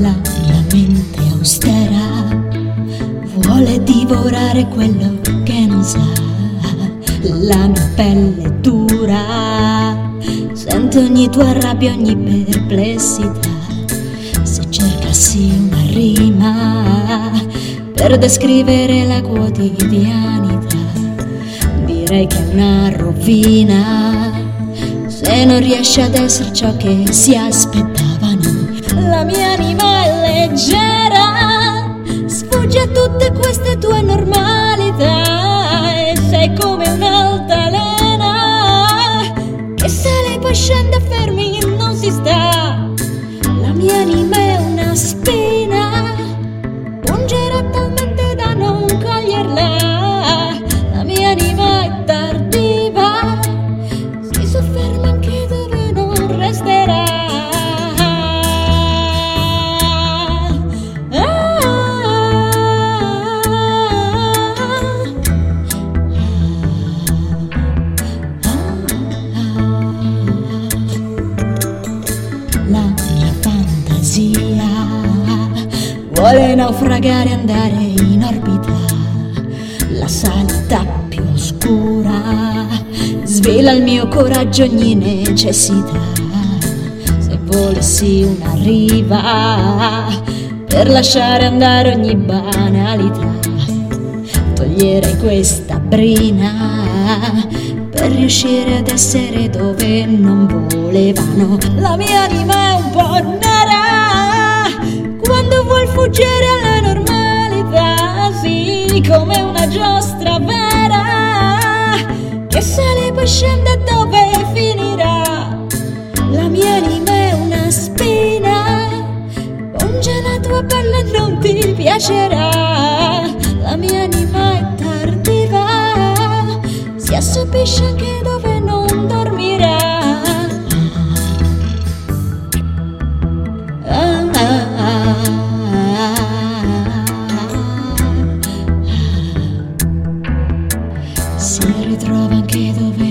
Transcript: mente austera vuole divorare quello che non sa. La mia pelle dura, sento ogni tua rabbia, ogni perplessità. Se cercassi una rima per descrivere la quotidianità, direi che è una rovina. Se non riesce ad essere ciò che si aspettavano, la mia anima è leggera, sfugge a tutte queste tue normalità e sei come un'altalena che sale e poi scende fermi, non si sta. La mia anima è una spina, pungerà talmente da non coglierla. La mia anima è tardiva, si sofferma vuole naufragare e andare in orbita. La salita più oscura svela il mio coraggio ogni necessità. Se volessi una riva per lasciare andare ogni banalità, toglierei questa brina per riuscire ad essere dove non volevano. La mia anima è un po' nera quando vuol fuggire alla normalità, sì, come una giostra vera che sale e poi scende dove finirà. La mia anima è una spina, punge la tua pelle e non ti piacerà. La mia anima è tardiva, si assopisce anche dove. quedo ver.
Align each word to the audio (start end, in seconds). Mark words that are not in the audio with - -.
mente 0.00 1.20
austera 1.32 2.40
vuole 3.34 3.82
divorare 3.82 4.66
quello 4.68 5.18
che 5.44 5.66
non 5.66 5.84
sa. 5.84 5.98
La 7.22 7.66
mia 7.66 7.90
pelle 7.94 8.60
dura, 8.60 10.18
sento 10.54 11.00
ogni 11.00 11.28
tua 11.28 11.52
rabbia, 11.52 11.92
ogni 11.92 12.16
perplessità. 12.16 13.48
Se 14.42 14.62
cercassi 14.70 15.52
una 15.68 15.82
rima 15.90 17.30
per 17.92 18.16
descrivere 18.16 19.04
la 19.04 19.20
quotidianità, 19.20 20.78
direi 21.84 22.26
che 22.26 22.38
è 22.38 22.52
una 22.54 22.88
rovina. 22.96 24.32
Se 25.06 25.44
non 25.44 25.58
riesce 25.58 26.00
ad 26.00 26.14
essere 26.14 26.52
ciò 26.54 26.74
che 26.76 27.04
si 27.10 27.36
aspettavano, 27.36 28.09
la 29.10 29.24
mia 29.24 29.52
anima 29.54 30.04
è 30.04 30.46
leggera, 30.46 31.98
sfugge 32.26 32.78
a 32.78 32.86
tutte 32.86 33.32
queste 33.32 33.76
tue 33.76 34.00
normalità 34.02 35.92
e 36.06 36.16
sei 36.28 36.54
come 36.54 36.88
un'altalena 36.88 38.34
che 39.74 39.88
sale 39.88 40.34
e 40.34 40.38
poi 40.38 40.54
scende 40.54 41.00
fermi, 41.00 41.58
non 41.76 41.94
si 41.96 42.10
sta. 42.10 42.88
La 43.60 43.72
mia 43.72 43.96
anima 43.96 44.36
è 44.36 44.56
una 44.58 44.94
spina, 44.94 46.14
pungerà 47.02 47.62
talmente 47.64 48.34
da 48.36 48.54
non 48.54 48.86
coglierla. 48.86 49.76
La 50.94 51.02
mia 51.02 51.30
anima 51.30 51.82
è 51.82 52.04
tardiva, 52.04 53.40
si 54.30 54.46
sofferma 54.46 55.09
vuole 76.20 76.54
naufragare 76.54 77.30
e 77.30 77.32
andare 77.32 77.76
in 77.76 78.22
orbita. 78.22 78.72
La 79.92 80.06
salita 80.06 80.84
più 81.08 81.22
oscura 81.32 82.66
svela 83.24 83.70
il 83.70 83.82
mio 83.82 84.06
coraggio 84.08 84.64
ogni 84.64 84.94
necessità. 84.94 85.98
Se 87.20 87.38
volessi 87.44 88.22
una 88.22 88.52
riva 88.62 90.08
per 90.66 90.90
lasciare 90.90 91.46
andare 91.46 91.94
ogni 91.94 92.14
banalità, 92.14 93.38
toglierei 94.54 95.16
questa 95.16 95.78
brina 95.78 96.52
per 97.90 98.10
riuscire 98.10 98.76
ad 98.76 98.88
essere 98.88 99.48
dove 99.48 100.04
non 100.04 100.66
volevano. 100.68 101.56
La 101.76 101.96
mia 101.96 102.24
anima 102.24 102.52
è 102.52 102.74
un 102.74 102.90
po' 102.90 103.22
nera 103.22 103.49
quando 106.10 106.18
vuol 106.18 106.18
fuggire 106.18 106.46
alla 106.62 106.80
normalità, 106.92 108.32
sì, 108.40 109.02
come 109.06 109.40
una 109.40 109.68
giostra 109.68 110.38
vera 110.38 111.96
che 112.48 112.60
sale 112.60 113.06
e 113.06 113.12
poi 113.12 113.26
scende 113.26 113.82
dove 113.84 114.30
finirà. 114.52 115.58
La 116.30 116.48
mia 116.48 116.74
anima 116.74 117.10
è 117.10 117.32
una 117.32 117.70
spina, 117.70 118.88
punge 119.76 120.20
la 120.22 120.38
tua 120.40 120.62
pelle 120.64 120.98
e 120.98 121.18
non 121.18 121.38
ti 121.38 121.74
piacerà. 121.76 123.28
La 123.62 123.76
mia 123.76 124.02
anima 124.02 124.58
è 124.58 124.74
tardiva, 124.82 126.60
si 126.96 127.14
assopisce 127.14 127.84
anche 127.84 128.20
dove. 128.22 128.49
quedo 142.50 142.90
ver. 142.92 143.09